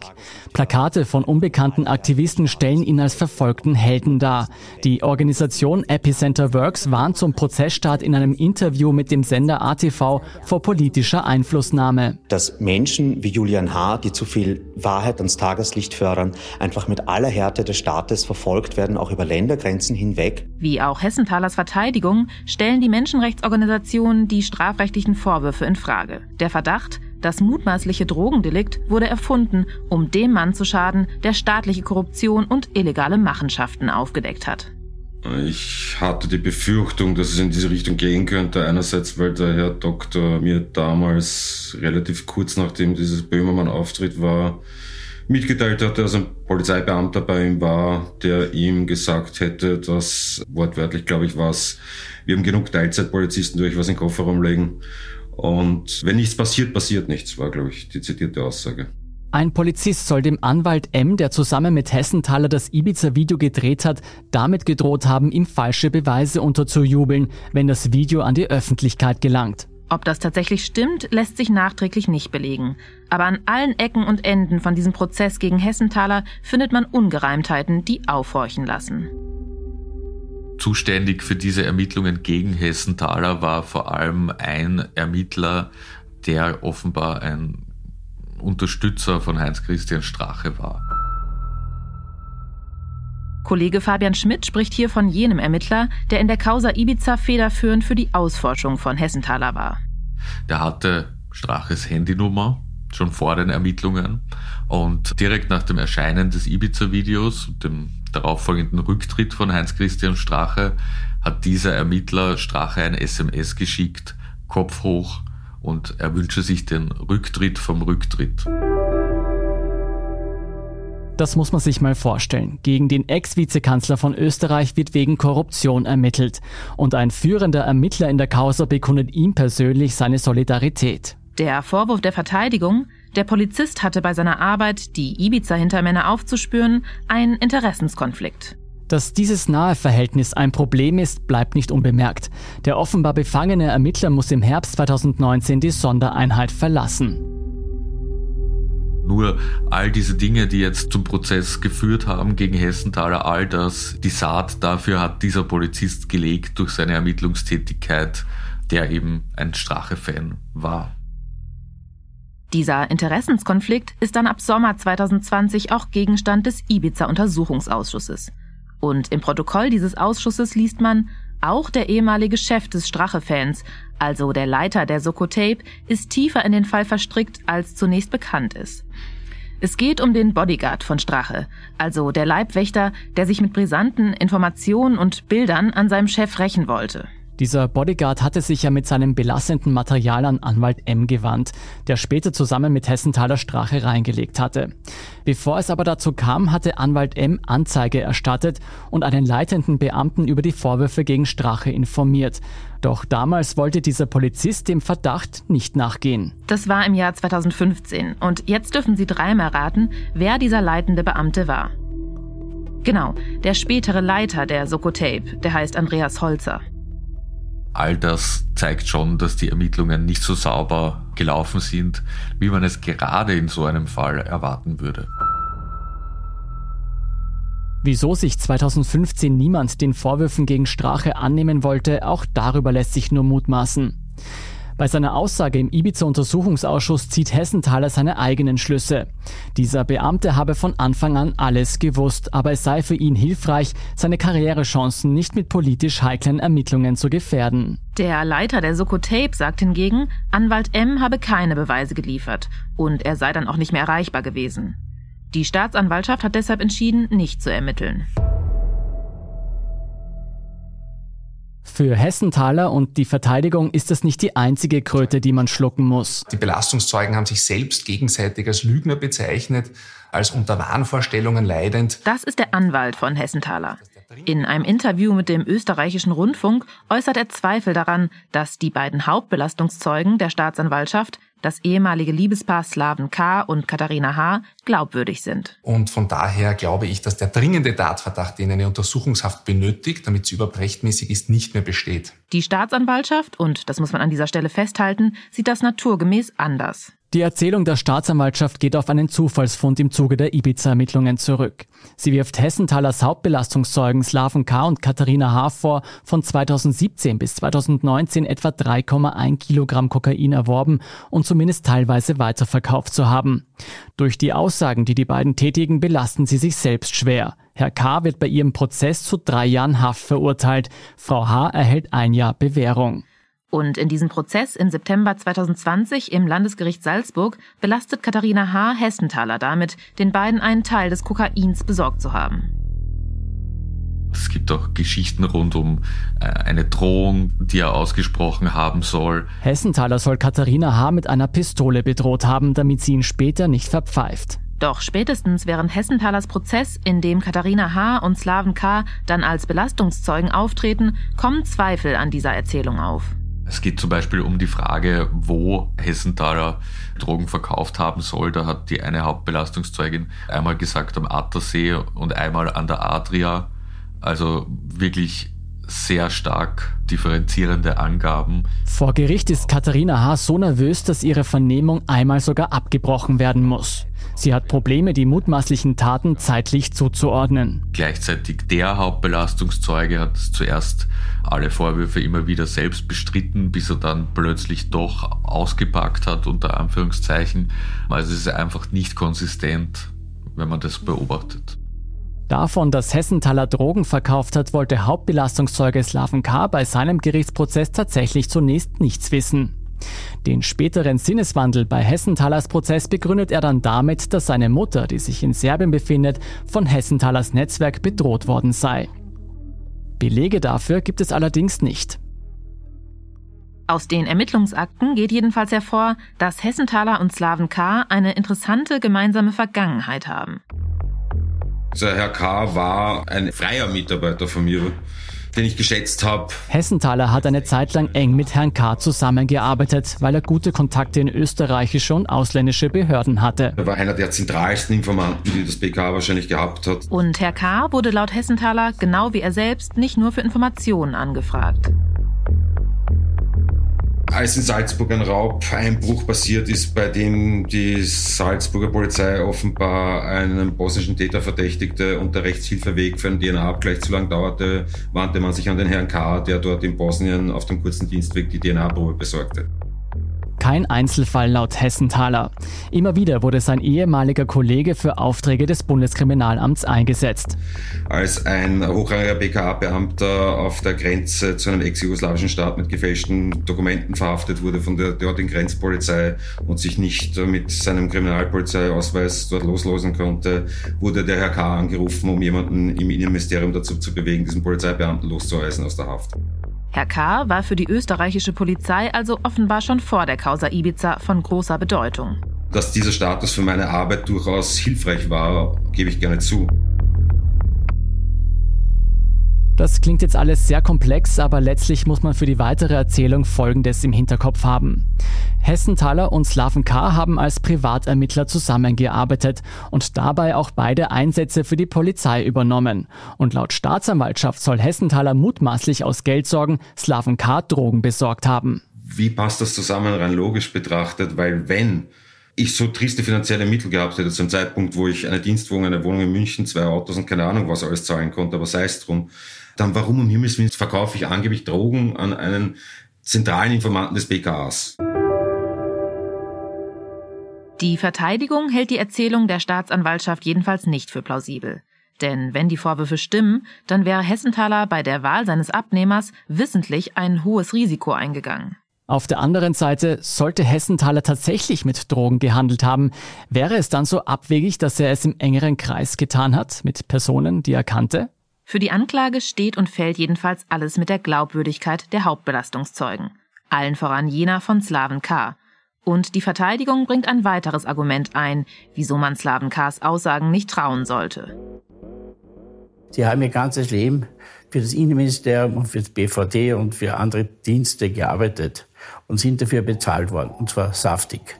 [0.51, 4.49] Plakate von unbekannten Aktivisten stellen ihn als verfolgten Helden dar.
[4.83, 10.61] Die Organisation Epicenter Works warnt zum Prozessstart in einem Interview mit dem Sender ATV vor
[10.61, 12.17] politischer Einflussnahme.
[12.27, 17.29] Dass Menschen wie Julian H., die zu viel Wahrheit ans Tageslicht fördern, einfach mit aller
[17.29, 20.47] Härte des Staates verfolgt werden, auch über Ländergrenzen hinweg.
[20.57, 26.21] Wie auch Hessenthalers Verteidigung stellen die Menschenrechtsorganisationen die strafrechtlichen Vorwürfe in Frage.
[26.39, 32.45] Der Verdacht, das mutmaßliche Drogendelikt wurde erfunden, um dem Mann zu schaden, der staatliche Korruption
[32.45, 34.71] und illegale Machenschaften aufgedeckt hat.
[35.45, 38.65] Ich hatte die Befürchtung, dass es in diese Richtung gehen könnte.
[38.65, 44.59] Einerseits, weil der Herr Doktor mir damals relativ kurz nachdem dieses Böhmermann-Auftritt war,
[45.29, 51.25] mitgeteilt hat, dass ein Polizeibeamter bei ihm war, der ihm gesagt hätte, dass wortwörtlich, glaube
[51.25, 51.79] ich, war es,
[52.25, 54.81] wir haben genug Teilzeitpolizisten, durch was in den Kofferraum legen.
[55.31, 58.87] Und wenn nichts passiert, passiert nichts, war, glaube ich, die zitierte Aussage.
[59.31, 64.65] Ein Polizist soll dem Anwalt M, der zusammen mit Hessenthaler das Ibiza-Video gedreht hat, damit
[64.65, 69.67] gedroht haben, ihm falsche Beweise unterzujubeln, wenn das Video an die Öffentlichkeit gelangt.
[69.89, 72.75] Ob das tatsächlich stimmt, lässt sich nachträglich nicht belegen.
[73.09, 78.07] Aber an allen Ecken und Enden von diesem Prozess gegen Hessenthaler findet man Ungereimtheiten, die
[78.07, 79.07] aufhorchen lassen.
[80.59, 85.71] Zuständig für diese Ermittlungen gegen Hessenthaler war vor allem ein Ermittler,
[86.27, 87.65] der offenbar ein
[88.39, 90.88] Unterstützer von Heinz-Christian Strache war.
[93.43, 97.95] Kollege Fabian Schmidt spricht hier von jenem Ermittler, der in der Causa Ibiza federführend für
[97.95, 99.77] die Ausforschung von Hessenthaler war.
[100.49, 102.61] Der hatte Straches Handynummer
[102.93, 104.21] schon vor den Ermittlungen
[104.67, 110.75] und direkt nach dem Erscheinen des Ibiza-Videos, dem darauffolgenden Rücktritt von Heinz-Christian Strache,
[111.21, 114.15] hat dieser Ermittler Strache ein SMS geschickt,
[114.47, 115.21] Kopf hoch,
[115.61, 118.45] und er wünsche sich den Rücktritt vom Rücktritt.
[121.19, 122.59] Das muss man sich mal vorstellen.
[122.63, 126.39] Gegen den Ex-Vizekanzler von Österreich wird wegen Korruption ermittelt.
[126.77, 131.17] Und ein führender Ermittler in der Causa bekundet ihm persönlich seine Solidarität.
[131.37, 132.85] Der Vorwurf der Verteidigung,
[133.17, 138.55] Der Polizist hatte bei seiner Arbeit, die Ibiza-Hintermänner aufzuspüren, einen Interessenskonflikt.
[138.87, 142.29] Dass dieses nahe Verhältnis ein Problem ist, bleibt nicht unbemerkt.
[142.63, 147.38] Der offenbar befangene Ermittler muss im Herbst 2019 die Sondereinheit verlassen.
[149.09, 149.39] Nur
[149.71, 154.63] all diese Dinge, die jetzt zum Prozess geführt haben gegen Hessenthaler, all das, die Saat
[154.63, 158.23] dafür hat dieser Polizist gelegt durch seine Ermittlungstätigkeit,
[158.69, 160.95] der eben ein Strache-Fan war.
[162.53, 168.31] Dieser Interessenskonflikt ist dann ab Sommer 2020 auch Gegenstand des Ibiza-Untersuchungsausschusses.
[168.79, 171.09] Und im Protokoll dieses Ausschusses liest man,
[171.41, 173.63] auch der ehemalige Chef des Strache-Fans,
[173.97, 178.85] also der Leiter der Soko-Tape, ist tiefer in den Fall verstrickt, als zunächst bekannt ist.
[179.61, 181.47] Es geht um den Bodyguard von Strache,
[181.77, 187.09] also der Leibwächter, der sich mit brisanten Informationen und Bildern an seinem Chef rächen wollte.
[187.39, 191.51] Dieser Bodyguard hatte sich ja mit seinem belastenden Material an Anwalt M gewandt,
[191.87, 194.73] der später zusammen mit Hessenthaler Strache reingelegt hatte.
[195.23, 198.59] Bevor es aber dazu kam, hatte Anwalt M Anzeige erstattet
[198.91, 202.41] und einen leitenden Beamten über die Vorwürfe gegen Strache informiert.
[202.81, 206.33] Doch damals wollte dieser Polizist dem Verdacht nicht nachgehen.
[206.47, 211.47] Das war im Jahr 2015 und jetzt dürfen Sie dreimal raten, wer dieser leitende Beamte
[211.47, 211.71] war.
[212.83, 216.61] Genau, der spätere Leiter der Sokotape, der heißt Andreas Holzer.
[217.79, 222.03] All das zeigt schon, dass die Ermittlungen nicht so sauber gelaufen sind,
[222.37, 225.07] wie man es gerade in so einem Fall erwarten würde.
[227.81, 233.23] Wieso sich 2015 niemand den Vorwürfen gegen Strache annehmen wollte, auch darüber lässt sich nur
[233.23, 233.97] mutmaßen.
[234.79, 239.07] Bei seiner Aussage im Ibiza-Untersuchungsausschuss zieht Hessenthaler seine eigenen Schlüsse.
[239.57, 244.17] Dieser Beamte habe von Anfang an alles gewusst, aber es sei für ihn hilfreich, seine
[244.17, 247.79] Karrierechancen nicht mit politisch heiklen Ermittlungen zu gefährden.
[247.97, 253.17] Der Leiter der Soko Tape sagt hingegen, Anwalt M habe keine Beweise geliefert und er
[253.17, 254.75] sei dann auch nicht mehr erreichbar gewesen.
[255.33, 258.05] Die Staatsanwaltschaft hat deshalb entschieden, nicht zu ermitteln.
[261.73, 266.25] Für Hessenthaler und die Verteidigung ist das nicht die einzige Kröte, die man schlucken muss.
[266.31, 269.71] Die Belastungszeugen haben sich selbst gegenseitig als Lügner bezeichnet,
[270.11, 271.99] als unter Wahnvorstellungen leidend.
[272.05, 273.77] Das ist der Anwalt von Hessenthaler.
[274.25, 280.17] In einem Interview mit dem österreichischen Rundfunk äußert er Zweifel daran, dass die beiden Hauptbelastungszeugen
[280.17, 283.41] der Staatsanwaltschaft das ehemalige Liebespaar Slaven K.
[283.41, 284.41] und Katharina H.
[284.65, 285.57] glaubwürdig sind.
[285.61, 290.35] Und von daher glaube ich, dass der dringende Tatverdacht, den eine Untersuchungshaft benötigt, damit sie
[290.35, 292.13] überrechtmäßig ist, nicht mehr besteht.
[292.33, 296.91] Die Staatsanwaltschaft, und das muss man an dieser Stelle festhalten, sieht das naturgemäß anders.
[297.15, 301.65] Die Erzählung der Staatsanwaltschaft geht auf einen Zufallsfund im Zuge der Ibiza-Ermittlungen zurück.
[301.97, 304.67] Sie wirft Hessenthalers Hauptbelastungszeugen Slaven K.
[304.67, 305.49] und Katharina H.
[305.49, 313.09] vor, von 2017 bis 2019 etwa 3,1 Kilogramm Kokain erworben und zumindest teilweise weiterverkauft zu
[313.09, 313.47] haben.
[313.97, 317.35] Durch die Aussagen, die die beiden tätigen, belasten sie sich selbst schwer.
[317.53, 318.03] Herr K.
[318.03, 320.69] wird bei ihrem Prozess zu drei Jahren Haft verurteilt.
[320.95, 321.49] Frau H.
[321.49, 323.03] erhält ein Jahr Bewährung.
[323.49, 328.75] Und in diesem Prozess im September 2020 im Landesgericht Salzburg belastet Katharina H.
[328.75, 332.53] Hessenthaler damit, den beiden einen Teil des Kokains besorgt zu haben.
[334.11, 335.79] Es gibt auch Geschichten rund um
[336.19, 339.27] äh, eine Drohung, die er ausgesprochen haben soll.
[339.41, 340.91] Hessenthaler soll Katharina H.
[340.91, 344.39] mit einer Pistole bedroht haben, damit sie ihn später nicht verpfeift.
[344.59, 347.99] Doch spätestens während Hessenthalers Prozess, in dem Katharina H.
[347.99, 348.83] und Slaven K.
[349.05, 353.15] dann als Belastungszeugen auftreten, kommen Zweifel an dieser Erzählung auf.
[353.49, 356.61] Es geht zum Beispiel um die Frage, wo Hessenthaler
[356.99, 358.31] Drogen verkauft haben soll.
[358.31, 363.49] Da hat die eine Hauptbelastungszeugin einmal gesagt am Attersee und einmal an der Adria.
[364.01, 365.33] Also wirklich
[365.69, 368.43] sehr stark differenzierende Angaben.
[368.65, 370.17] Vor Gericht ist Katharina H.
[370.17, 373.85] so nervös, dass ihre Vernehmung einmal sogar abgebrochen werden muss.
[374.15, 377.63] Sie hat Probleme, die mutmaßlichen Taten zeitlich zuzuordnen.
[377.71, 380.87] Gleichzeitig der Hauptbelastungszeuge hat zuerst
[381.23, 387.51] alle Vorwürfe immer wieder selbst bestritten, bis er dann plötzlich doch ausgepackt hat, unter Anführungszeichen.
[387.87, 389.89] Also es ist einfach nicht konsistent,
[390.35, 391.58] wenn man das beobachtet.
[392.29, 396.45] Davon, dass Hessenthaler Drogen verkauft hat, wollte Hauptbelastungszeuge Slaven K.
[396.45, 399.55] bei seinem Gerichtsprozess tatsächlich zunächst nichts wissen.
[400.27, 405.23] Den späteren Sinneswandel bei Hessenthalers Prozess begründet er dann damit, dass seine Mutter, die sich
[405.23, 408.87] in Serbien befindet, von Hessenthalers Netzwerk bedroht worden sei.
[409.97, 411.99] Belege dafür gibt es allerdings nicht.
[413.65, 417.85] Aus den Ermittlungsakten geht jedenfalls hervor, dass Hessenthaler und Slaven K.
[417.89, 420.41] eine interessante gemeinsame Vergangenheit haben.
[421.71, 422.55] Also Herr K.
[422.55, 424.71] war ein freier Mitarbeiter von mir.
[425.35, 426.33] den ich geschätzt habe.
[426.47, 428.79] Hessenthaler hat eine Zeit lang eng mit Herrn K.
[428.79, 433.53] zusammengearbeitet, weil er gute Kontakte in österreichische und ausländische Behörden hatte.
[433.55, 436.87] Er war einer der zentralsten Informanten, die das BK wahrscheinlich gehabt hat.
[436.89, 437.71] Und Herr K.
[437.71, 441.69] wurde laut Hessenthaler, genau wie er selbst, nicht nur für Informationen angefragt.
[444.11, 450.97] Als in Salzburg ein Raubeinbruch passiert ist, bei dem die Salzburger Polizei offenbar einen bosnischen
[450.97, 455.57] Täter verdächtigte und der Rechtshilfeweg für einen DNA-Abgleich zu lang dauerte, wandte man sich an
[455.57, 459.47] den Herrn K., der dort in Bosnien auf dem kurzen Dienstweg die DNA-Probe besorgte.
[460.39, 462.31] Kein Einzelfall laut Hessenthaler.
[462.71, 467.37] Immer wieder wurde sein ehemaliger Kollege für Aufträge des Bundeskriminalamts eingesetzt.
[467.89, 474.41] Als ein hochrangiger BKA-Beamter auf der Grenze zu einem ex-jugoslawischen Staat mit gefälschten Dokumenten verhaftet
[474.41, 476.15] wurde von der dortigen Grenzpolizei
[476.47, 480.47] und sich nicht mit seinem Kriminalpolizeiausweis dort loslosen konnte,
[480.79, 481.59] wurde der Herr K.
[481.59, 486.11] angerufen, um jemanden im Innenministerium dazu zu bewegen, diesen Polizeibeamten loszuweisen aus der Haft.
[486.71, 487.27] Herr K.
[487.27, 492.17] war für die österreichische Polizei also offenbar schon vor der Causa Ibiza von großer Bedeutung.
[492.51, 496.47] Dass dieser Status für meine Arbeit durchaus hilfreich war, gebe ich gerne zu.
[499.59, 503.83] Das klingt jetzt alles sehr komplex, aber letztlich muss man für die weitere Erzählung Folgendes
[503.83, 504.85] im Hinterkopf haben.
[505.41, 506.93] Hessenthaler und Slaven K.
[506.93, 512.87] haben als Privatermittler zusammengearbeitet und dabei auch beide Einsätze für die Polizei übernommen.
[513.17, 517.41] Und laut Staatsanwaltschaft soll Hessenthaler mutmaßlich aus Geldsorgen Slaven K.
[517.41, 518.61] Drogen besorgt haben.
[518.85, 521.17] Wie passt das zusammen rein logisch betrachtet?
[521.17, 521.87] Weil wenn
[522.37, 525.99] ich so triste finanzielle Mittel gehabt hätte, zum Zeitpunkt, wo ich eine Dienstwohnung, eine Wohnung
[525.99, 529.09] in München, zwei Autos und keine Ahnung was alles zahlen konnte, aber sei es drum,
[529.59, 532.55] dann warum um Himmels Willen verkaufe ich angeblich Drogen an einen
[533.01, 534.77] zentralen Informanten des BKAs?
[537.61, 541.61] Die Verteidigung hält die Erzählung der Staatsanwaltschaft jedenfalls nicht für plausibel.
[542.01, 547.25] Denn wenn die Vorwürfe stimmen, dann wäre Hessenthaler bei der Wahl seines Abnehmers wissentlich ein
[547.25, 548.55] hohes Risiko eingegangen.
[548.87, 552.91] Auf der anderen Seite, sollte Hessenthaler tatsächlich mit Drogen gehandelt haben,
[553.29, 557.43] wäre es dann so abwegig, dass er es im engeren Kreis getan hat, mit Personen,
[557.43, 558.09] die er kannte?
[558.49, 563.11] Für die Anklage steht und fällt jedenfalls alles mit der Glaubwürdigkeit der Hauptbelastungszeugen.
[563.47, 565.37] Allen voran jener von Slaven K.
[565.85, 570.85] Und die Verteidigung bringt ein weiteres Argument ein, wieso man Slaven K.s Aussagen nicht trauen
[570.85, 571.37] sollte.
[572.89, 574.07] Sie haben ihr ganzes Leben
[574.49, 578.67] für das Innenministerium und für das BVD und für andere Dienste gearbeitet
[579.05, 581.39] und sind dafür bezahlt worden, und zwar saftig.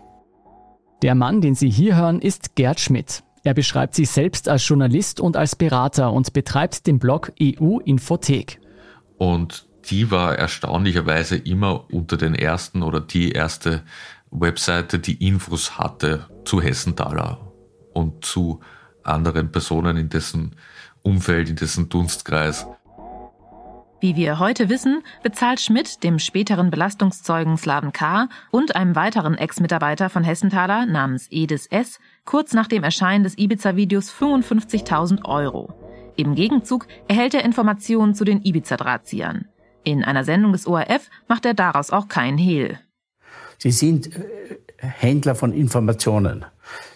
[1.01, 3.23] Der Mann, den Sie hier hören, ist Gerd Schmidt.
[3.43, 8.59] Er beschreibt sich selbst als Journalist und als Berater und betreibt den Blog EU Infothek.
[9.17, 13.83] Und die war erstaunlicherweise immer unter den ersten oder die erste
[14.31, 17.51] Webseite, die Infos hatte zu Hessenthaler
[17.93, 18.59] und zu
[19.03, 20.55] anderen Personen in dessen
[21.01, 22.67] Umfeld, in dessen Dunstkreis.
[24.01, 28.29] Wie wir heute wissen, bezahlt Schmidt dem späteren Belastungszeugen Slaven K.
[28.49, 31.99] und einem weiteren Ex-Mitarbeiter von Hessenthaler namens Edis S.
[32.29, 35.73] kurz nach dem Erscheinen des Ibiza-Videos 55.000 Euro.
[36.15, 39.47] Im Gegenzug erhält er Informationen zu den Ibiza-Drahtziehern.
[39.83, 42.77] In einer Sendung des ORF macht er daraus auch keinen Hehl.
[43.57, 46.45] Sie sind äh, Händler von Informationen.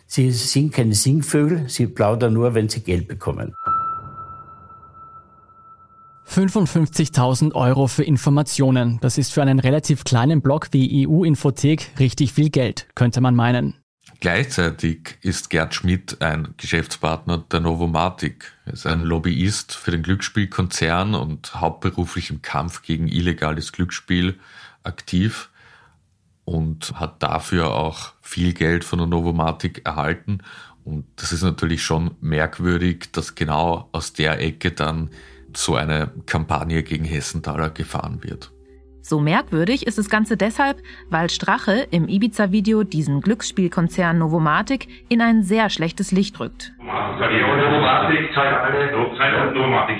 [0.05, 3.55] Sie sind keine Singvögel, sie plaudern nur, wenn sie Geld bekommen.
[6.27, 8.99] 55.000 Euro für Informationen.
[9.01, 13.82] Das ist für einen relativ kleinen Blog wie EU-Infothek richtig viel Geld, könnte man meinen.
[14.23, 18.53] Gleichzeitig ist Gerd Schmidt ein Geschäftspartner der Novomatic.
[18.65, 24.39] Er ist ein Lobbyist für den Glücksspielkonzern und hauptberuflich im Kampf gegen illegales Glücksspiel
[24.83, 25.49] aktiv
[26.45, 30.37] und hat dafür auch viel Geld von der Novomatic erhalten.
[30.85, 35.09] Und das ist natürlich schon merkwürdig, dass genau aus der Ecke dann
[35.53, 38.52] so eine Kampagne gegen Hessenthaler gefahren wird.
[39.05, 40.77] So merkwürdig ist das Ganze deshalb,
[41.09, 46.71] weil Strache im Ibiza-Video diesen Glücksspielkonzern Novomatic in ein sehr schlechtes Licht rückt.
[46.79, 48.91] Novomatic zahlt alle,
[49.53, 49.97] Novomatic.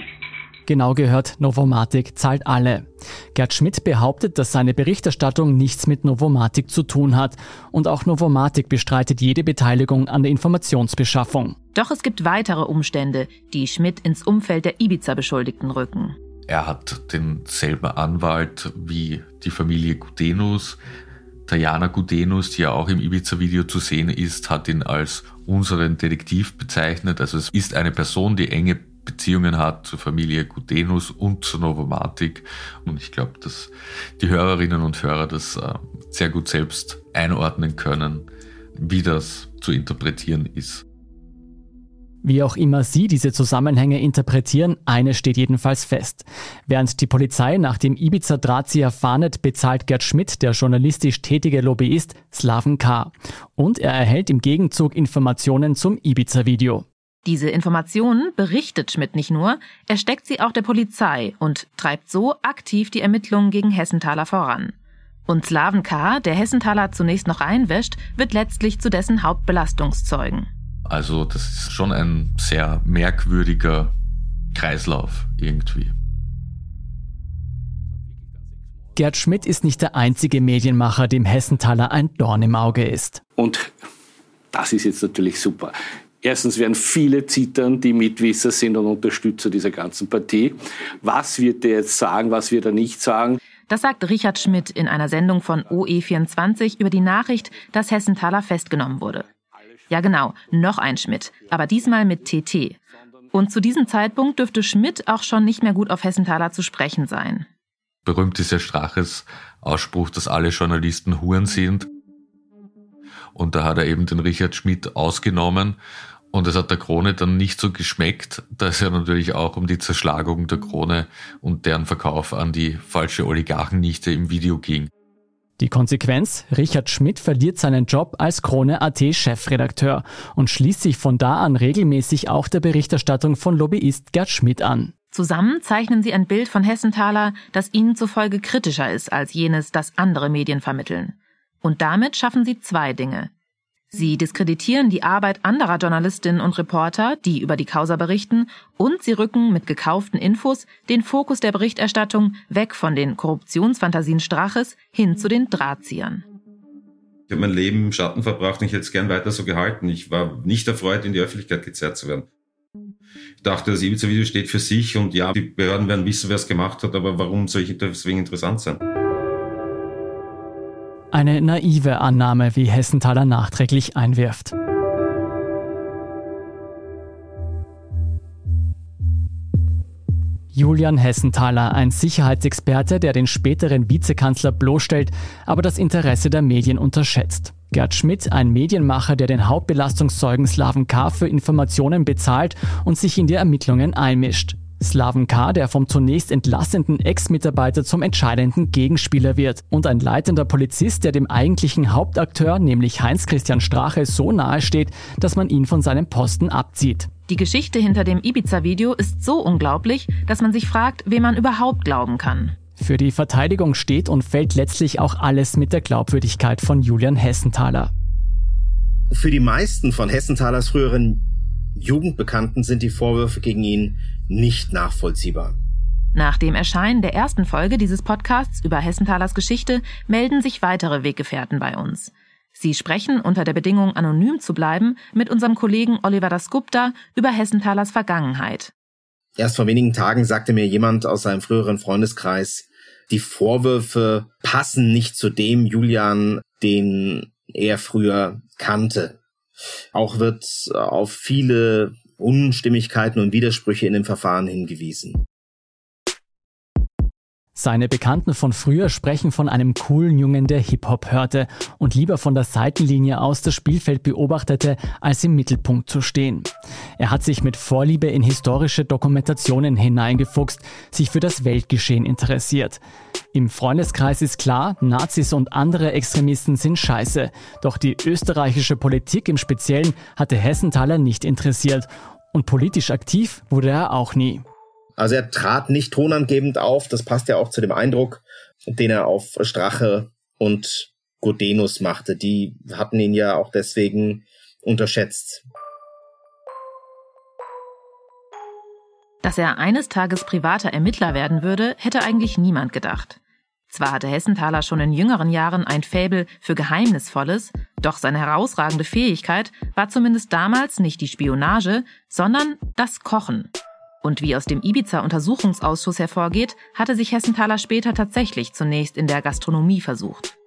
[0.66, 2.88] Genau gehört, Novomatic zahlt alle.
[3.34, 7.36] Gerd Schmidt behauptet, dass seine Berichterstattung nichts mit Novomatic zu tun hat
[7.74, 11.58] und auch Novomatic bestreitet jede Beteiligung an der Informationsbeschaffung.
[11.74, 16.16] Doch es gibt weitere Umstände, die Schmidt ins Umfeld der Ibiza-Beschuldigten rücken.
[16.48, 20.78] Er hat denselben Anwalt wie die Familie Gudenus.
[21.48, 26.58] Tajana Gudenus, die ja auch im Ibiza-Video zu sehen ist, hat ihn als unseren Detektiv
[26.58, 27.22] bezeichnet.
[27.22, 32.44] Also es ist eine Person, die enge Beziehungen hat zur Familie Gutenus und zur Novomatic.
[32.86, 33.70] Und ich glaube, dass
[34.22, 35.74] die Hörerinnen und Hörer das äh,
[36.10, 38.32] sehr gut selbst einordnen können,
[38.76, 40.86] wie das zu interpretieren ist.
[42.26, 46.24] Wie auch immer Sie diese Zusammenhänge interpretieren, eine steht jedenfalls fest.
[46.68, 52.78] Während die Polizei nach dem Ibiza-Drahtzieher fahndet, bezahlt Gerd Schmidt, der journalistisch tätige Lobbyist, Slaven
[52.78, 53.12] K.
[53.56, 56.86] Und er erhält im Gegenzug Informationen zum Ibiza-Video.
[57.26, 62.36] Diese Informationen berichtet Schmidt nicht nur, er steckt sie auch der Polizei und treibt so
[62.42, 64.72] aktiv die Ermittlungen gegen Hessenthaler voran.
[65.28, 70.48] Und Slaven K., der Hessenthaler zunächst noch einwäscht, wird letztlich zu dessen Hauptbelastungszeugen.
[70.84, 73.94] Also das ist schon ein sehr merkwürdiger
[74.54, 75.92] Kreislauf irgendwie.
[78.96, 83.24] Gerd Schmidt ist nicht der einzige Medienmacher, dem Hessenthaler ein Dorn im Auge ist.
[83.36, 83.72] Und
[84.52, 85.72] das ist jetzt natürlich super.
[86.22, 90.54] Erstens werden viele zittern, die Mitwisser sind und Unterstützer dieser ganzen Partie.
[91.02, 93.40] Was wird der jetzt sagen, was wird er nicht sagen?
[93.68, 99.02] Das sagt Richard Schmidt in einer Sendung von OE24 über die Nachricht, dass Hessenthaler festgenommen
[99.02, 99.26] wurde.
[99.94, 102.80] Ja genau, noch ein Schmidt, aber diesmal mit TT.
[103.32, 107.06] Und zu diesem Zeitpunkt dürfte Schmidt auch schon nicht mehr gut auf Hessenthaler zu sprechen
[107.06, 107.46] sein.
[108.04, 109.24] Berühmt ist ja Straches
[109.62, 111.88] Ausspruch, dass alle Journalisten Huren sind.
[113.34, 115.76] Und da hat er eben den Richard Schmidt ausgenommen.
[116.32, 119.68] Und es hat der Krone dann nicht so geschmeckt, da es ja natürlich auch um
[119.68, 121.06] die Zerschlagung der Krone
[121.40, 124.90] und deren Verkauf an die falsche Oligarchennichte im Video ging.
[125.62, 130.04] Die Konsequenz, Richard Schmidt verliert seinen Job als Krone AT Chefredakteur
[130.36, 134.94] und schließt sich von da an regelmäßig auch der Berichterstattung von Lobbyist Gerd Schmidt an.
[135.12, 139.94] Zusammen zeichnen sie ein Bild von Hessenthaler, das ihnen zufolge kritischer ist als jenes, das
[139.96, 141.14] andere Medien vermitteln.
[141.62, 143.30] Und damit schaffen sie zwei Dinge.
[143.96, 149.12] Sie diskreditieren die Arbeit anderer Journalistinnen und Reporter, die über die Causa berichten, und sie
[149.12, 155.28] rücken mit gekauften Infos den Fokus der Berichterstattung weg von den Korruptionsfantasien Straches hin zu
[155.28, 156.24] den Drahtziehern.
[157.28, 159.88] Ich habe mein Leben im Schatten verbracht und ich hätte es gern weiter so gehalten.
[159.90, 162.24] Ich war nicht erfreut, in die Öffentlichkeit gezerrt zu werden.
[163.38, 166.48] Ich dachte, das Ibiza-Video steht für sich und ja, die Behörden werden wissen, wer es
[166.48, 169.03] gemacht hat, aber warum soll ich deswegen interessant sein?
[171.14, 174.56] Eine naive Annahme, wie Hessenthaler nachträglich einwirft.
[180.48, 185.12] Julian Hessenthaler, ein Sicherheitsexperte, der den späteren Vizekanzler bloßstellt,
[185.46, 187.54] aber das Interesse der Medien unterschätzt.
[187.72, 191.12] Gerd Schmidt, ein Medienmacher, der den Hauptbelastungszeugen Slaven K.
[191.12, 194.56] für Informationen bezahlt und sich in die Ermittlungen einmischt.
[194.82, 199.64] Slaven K., der vom zunächst entlassenen Ex-Mitarbeiter zum entscheidenden Gegenspieler wird.
[199.70, 205.36] Und ein leitender Polizist, der dem eigentlichen Hauptakteur, nämlich Heinz-Christian Strache, so nahe steht, dass
[205.36, 207.10] man ihn von seinem Posten abzieht.
[207.30, 211.86] Die Geschichte hinter dem Ibiza-Video ist so unglaublich, dass man sich fragt, wem man überhaupt
[211.86, 212.58] glauben kann.
[212.76, 217.92] Für die Verteidigung steht und fällt letztlich auch alles mit der Glaubwürdigkeit von Julian Hessenthaler.
[219.14, 221.22] Für die meisten von Hessenthalers früheren
[221.76, 223.98] Jugendbekannten sind die Vorwürfe gegen ihn
[224.34, 225.56] nicht nachvollziehbar.
[226.14, 231.60] Nach dem Erscheinen der ersten Folge dieses Podcasts über Hessenthalers Geschichte melden sich weitere Weggefährten
[231.60, 232.12] bei uns.
[232.52, 237.90] Sie sprechen unter der Bedingung, anonym zu bleiben, mit unserem Kollegen Oliver Dasgupta über Hessenthalers
[237.90, 238.74] Vergangenheit.
[239.36, 242.70] Erst vor wenigen Tagen sagte mir jemand aus seinem früheren Freundeskreis,
[243.10, 249.20] die Vorwürfe passen nicht zu dem Julian, den er früher kannte.
[249.92, 255.26] Auch wird auf viele Unstimmigkeiten und Widersprüche in dem Verfahren hingewiesen.
[257.56, 262.34] Seine Bekannten von früher sprechen von einem coolen Jungen, der Hip-Hop hörte und lieber von
[262.34, 266.42] der Seitenlinie aus das Spielfeld beobachtete, als im Mittelpunkt zu stehen.
[266.98, 272.80] Er hat sich mit Vorliebe in historische Dokumentationen hineingefuchst, sich für das Weltgeschehen interessiert.
[273.36, 277.32] Im Freundeskreis ist klar, Nazis und andere Extremisten sind scheiße.
[277.62, 281.88] Doch die österreichische Politik im Speziellen hatte Hessenthaler nicht interessiert.
[282.34, 284.42] Und politisch aktiv wurde er auch nie.
[284.96, 288.22] Also er trat nicht tonangebend auf, das passt ja auch zu dem Eindruck,
[288.66, 290.92] den er auf Strache und
[291.22, 292.16] Godenus machte.
[292.16, 294.26] Die hatten ihn ja auch deswegen
[294.62, 295.46] unterschätzt.
[299.22, 303.22] Dass er eines Tages privater Ermittler werden würde, hätte eigentlich niemand gedacht.
[303.74, 309.52] Zwar hatte Hessenthaler schon in jüngeren Jahren ein Faible für Geheimnisvolles, doch seine herausragende Fähigkeit
[309.74, 313.50] war zumindest damals nicht die Spionage, sondern das Kochen.
[314.04, 319.82] Und wie aus dem Ibiza-Untersuchungsausschuss hervorgeht, hatte sich Hessenthaler später tatsächlich zunächst in der Gastronomie
[319.82, 320.38] versucht.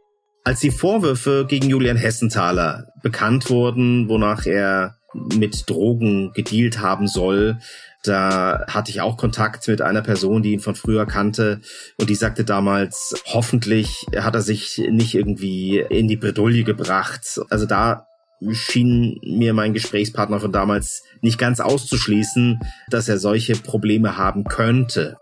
[0.45, 4.98] Als die Vorwürfe gegen Julian Hessenthaler bekannt wurden, wonach er
[5.35, 7.58] mit Drogen gedealt haben soll,
[8.06, 11.60] da hatte ich auch Kontakt mit einer Person, die ihn von früher kannte
[11.98, 17.40] und die sagte damals, hoffentlich hat er sich nicht irgendwie in die Bredouille gebracht.
[17.50, 18.06] Also da
[18.52, 22.60] schien mir mein Gesprächspartner von damals nicht ganz auszuschließen,
[22.90, 25.17] dass er solche Probleme haben könnte.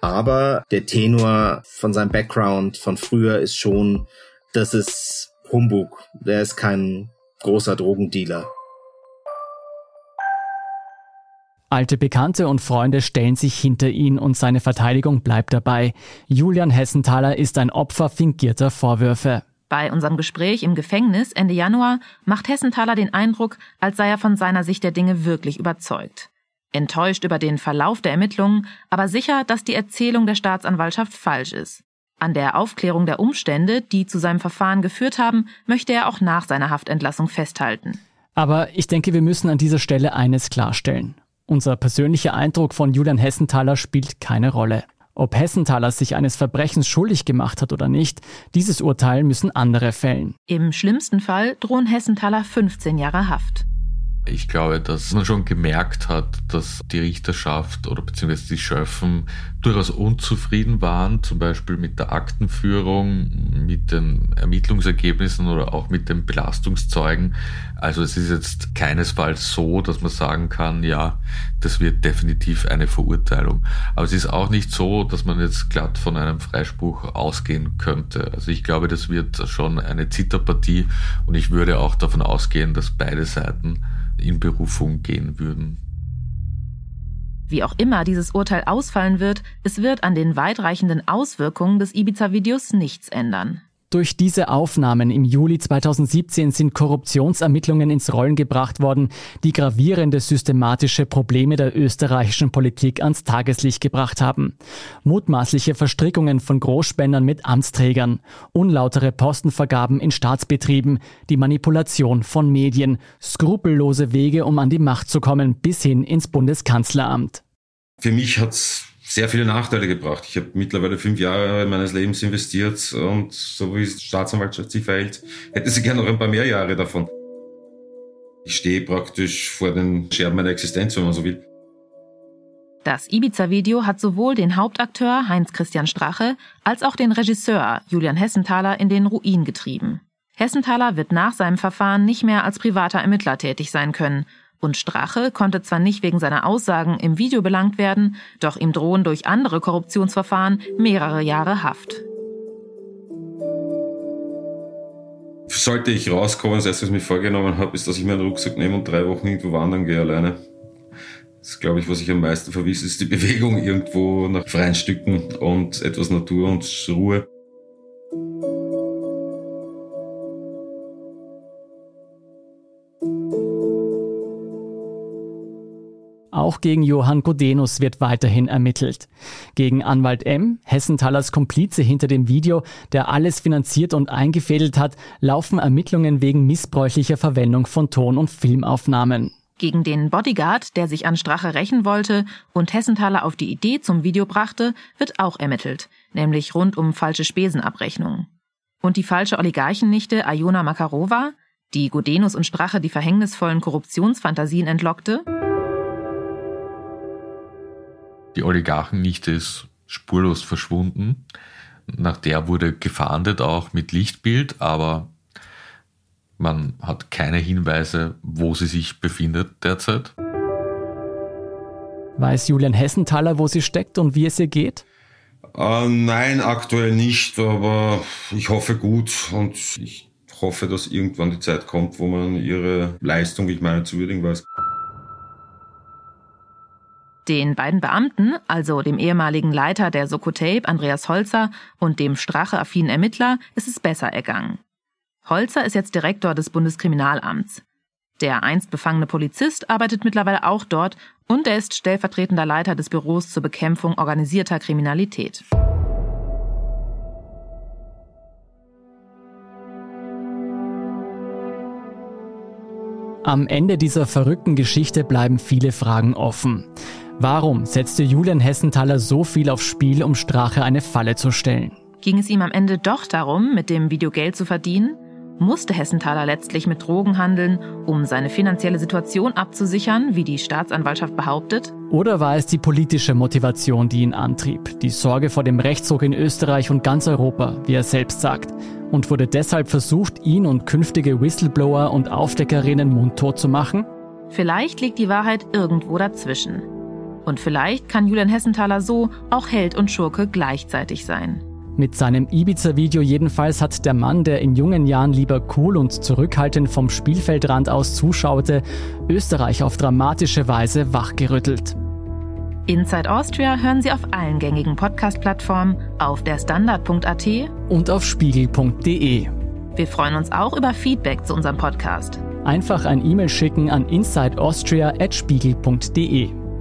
[0.00, 4.06] Aber der Tenor von seinem Background von früher ist schon,
[4.52, 6.04] das ist Humbug.
[6.20, 7.10] Der ist kein
[7.40, 8.46] großer Drogendealer.
[11.68, 15.94] Alte Bekannte und Freunde stellen sich hinter ihn und seine Verteidigung bleibt dabei.
[16.28, 19.42] Julian Hessenthaler ist ein Opfer fingierter Vorwürfe.
[19.68, 24.36] Bei unserem Gespräch im Gefängnis Ende Januar macht Hessenthaler den Eindruck, als sei er von
[24.36, 26.30] seiner Sicht der Dinge wirklich überzeugt.
[26.72, 31.82] Enttäuscht über den Verlauf der Ermittlungen, aber sicher, dass die Erzählung der Staatsanwaltschaft falsch ist.
[32.18, 36.46] An der Aufklärung der Umstände, die zu seinem Verfahren geführt haben, möchte er auch nach
[36.46, 37.98] seiner Haftentlassung festhalten.
[38.34, 41.14] Aber ich denke, wir müssen an dieser Stelle eines klarstellen.
[41.46, 44.84] Unser persönlicher Eindruck von Julian Hessenthaler spielt keine Rolle.
[45.14, 48.20] Ob Hessenthaler sich eines Verbrechens schuldig gemacht hat oder nicht,
[48.54, 50.34] dieses Urteil müssen andere fällen.
[50.46, 53.64] Im schlimmsten Fall drohen Hessenthaler 15 Jahre Haft.
[54.26, 59.26] Ich glaube, dass man schon gemerkt hat, dass die Richterschaft oder beziehungsweise die Schöffen
[59.62, 66.26] durchaus unzufrieden waren, zum Beispiel mit der Aktenführung, mit den Ermittlungsergebnissen oder auch mit den
[66.26, 67.34] Belastungszeugen.
[67.76, 71.18] Also es ist jetzt keinesfalls so, dass man sagen kann, ja,
[71.60, 73.64] das wird definitiv eine Verurteilung.
[73.94, 78.32] Aber es ist auch nicht so, dass man jetzt glatt von einem Freispruch ausgehen könnte.
[78.34, 80.86] Also ich glaube, das wird schon eine Zitterpartie
[81.26, 83.82] und ich würde auch davon ausgehen, dass beide Seiten
[84.18, 85.78] in Berufung gehen würden.
[87.48, 92.72] Wie auch immer dieses Urteil ausfallen wird, es wird an den weitreichenden Auswirkungen des Ibiza-Videos
[92.72, 93.62] nichts ändern.
[93.90, 99.10] Durch diese Aufnahmen im Juli 2017 sind Korruptionsermittlungen ins Rollen gebracht worden,
[99.44, 104.58] die gravierende systematische Probleme der österreichischen Politik ans Tageslicht gebracht haben.
[105.04, 108.18] Mutmaßliche Verstrickungen von Großspendern mit Amtsträgern,
[108.52, 110.98] unlautere Postenvergaben in Staatsbetrieben,
[111.30, 116.26] die Manipulation von Medien, skrupellose Wege, um an die Macht zu kommen, bis hin ins
[116.26, 117.44] Bundeskanzleramt.
[118.00, 120.24] Für mich hat's sehr viele Nachteile gebracht.
[120.28, 125.22] Ich habe mittlerweile fünf Jahre meines Lebens investiert und so wie die Staatsanwaltschaft sich verhält,
[125.52, 127.08] hätte sie gerne noch ein paar mehr Jahre davon.
[128.44, 131.44] Ich stehe praktisch vor den Scherben meiner Existenz, wenn man so will.
[132.82, 138.88] Das Ibiza-Video hat sowohl den Hauptakteur Heinz-Christian Strache als auch den Regisseur Julian Hessenthaler in
[138.88, 140.00] den Ruin getrieben.
[140.36, 144.26] Hessenthaler wird nach seinem Verfahren nicht mehr als privater Ermittler tätig sein können
[144.60, 149.04] und Strache konnte zwar nicht wegen seiner Aussagen im Video belangt werden, doch ihm drohen
[149.04, 151.96] durch andere Korruptionsverfahren mehrere Jahre Haft.
[155.48, 158.56] Sollte ich rauskommen, das erste, was ich mir vorgenommen habe, ist, dass ich meinen Rucksack
[158.56, 160.36] nehme und drei Wochen irgendwo wandern gehe alleine.
[161.40, 165.32] Das glaube ich, was ich am meisten vermisse, ist die Bewegung irgendwo nach freien Stücken
[165.36, 167.28] und etwas Natur und Ruhe.
[176.36, 179.08] Auch gegen Johann Godenus wird weiterhin ermittelt.
[179.54, 182.62] Gegen Anwalt M, Hessenthalers Komplize hinter dem Video,
[182.92, 189.32] der alles finanziert und eingefädelt hat, laufen Ermittlungen wegen missbräuchlicher Verwendung von Ton- und Filmaufnahmen.
[189.56, 194.02] Gegen den Bodyguard, der sich an Strache rächen wollte und Hessenthaler auf die Idee zum
[194.02, 198.26] Video brachte, wird auch ermittelt, nämlich rund um falsche Spesenabrechnungen.
[198.82, 201.30] Und die falsche Oligarchennichte Ayona Makarova,
[201.72, 205.24] die Godenus und Strache die verhängnisvollen Korruptionsfantasien entlockte,
[208.36, 211.24] die Oligarchennichte ist spurlos verschwunden.
[211.86, 215.08] Nach der wurde gefahndet, auch mit Lichtbild, aber
[216.38, 220.14] man hat keine Hinweise, wo sie sich befindet derzeit.
[222.18, 224.84] Weiß Julian Hessenthaler, wo sie steckt und wie es ihr geht?
[225.56, 230.10] Äh, nein, aktuell nicht, aber ich hoffe gut und ich
[230.40, 234.44] hoffe, dass irgendwann die Zeit kommt, wo man ihre Leistung, ich meine, zu würdigen weiß.
[237.28, 243.38] Den beiden Beamten, also dem ehemaligen Leiter der Sokotape Andreas Holzer und dem stracheaffinen Ermittler,
[243.56, 244.58] ist es besser ergangen.
[245.28, 247.62] Holzer ist jetzt Direktor des Bundeskriminalamts.
[248.20, 250.96] Der einst befangene Polizist arbeitet mittlerweile auch dort
[251.26, 255.42] und er ist stellvertretender Leiter des Büros zur Bekämpfung organisierter Kriminalität.
[263.24, 266.64] Am Ende dieser verrückten Geschichte bleiben viele Fragen offen.
[267.18, 271.72] Warum setzte Julian Hessenthaler so viel aufs Spiel, um Strache eine Falle zu stellen?
[272.02, 274.96] Ging es ihm am Ende doch darum, mit dem Video Geld zu verdienen?
[275.38, 281.72] Musste Hessenthaler letztlich mit Drogen handeln, um seine finanzielle Situation abzusichern, wie die Staatsanwaltschaft behauptet?
[281.90, 284.78] Oder war es die politische Motivation, die ihn antrieb?
[284.80, 288.52] Die Sorge vor dem Rechtsruck in Österreich und ganz Europa, wie er selbst sagt.
[288.92, 293.86] Und wurde deshalb versucht, ihn und künftige Whistleblower und Aufdeckerinnen mundtot zu machen?
[294.28, 296.75] Vielleicht liegt die Wahrheit irgendwo dazwischen.
[297.26, 301.42] Und vielleicht kann Julian Hessenthaler so auch Held und Schurke gleichzeitig sein.
[301.76, 306.70] Mit seinem Ibiza-Video jedenfalls hat der Mann, der in jungen Jahren lieber cool und zurückhaltend
[306.70, 308.62] vom Spielfeldrand aus zuschaute,
[309.10, 311.76] Österreich auf dramatische Weise wachgerüttelt.
[312.66, 317.26] Inside Austria hören Sie auf allen gängigen Podcast-Plattformen, auf der Standard.at
[317.68, 319.26] und auf spiegel.de.
[319.74, 322.18] Wir freuen uns auch über Feedback zu unserem Podcast.
[322.44, 326.45] Einfach ein E-Mail schicken an insideaustria.spiegel.de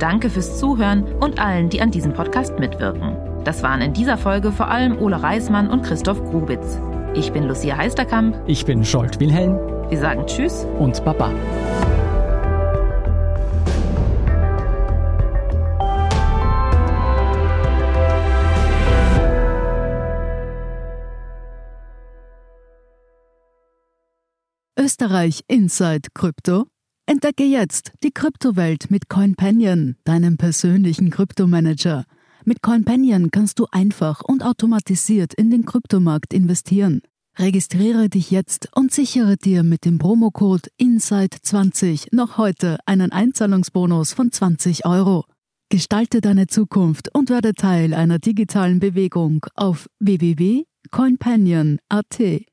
[0.00, 3.18] Danke fürs Zuhören und allen, die an diesem Podcast mitwirken.
[3.44, 6.80] Das waren in dieser Folge vor allem Ole Reismann und Christoph Grubitz.
[7.14, 8.34] Ich bin Lucia Heisterkamp.
[8.46, 9.58] Ich bin Scholt Wilhelm.
[9.90, 11.30] Wir sagen Tschüss und Baba.
[24.78, 26.64] Österreich Inside Krypto
[27.10, 32.04] Entdecke jetzt die Kryptowelt mit CoinPanion, deinem persönlichen Kryptomanager.
[32.44, 37.02] Mit CoinPanion kannst du einfach und automatisiert in den Kryptomarkt investieren.
[37.36, 44.30] Registriere dich jetzt und sichere dir mit dem Promocode INSIDE20 noch heute einen Einzahlungsbonus von
[44.30, 45.24] 20 Euro.
[45.68, 52.46] Gestalte deine Zukunft und werde Teil einer digitalen Bewegung auf www.coinpanion.at.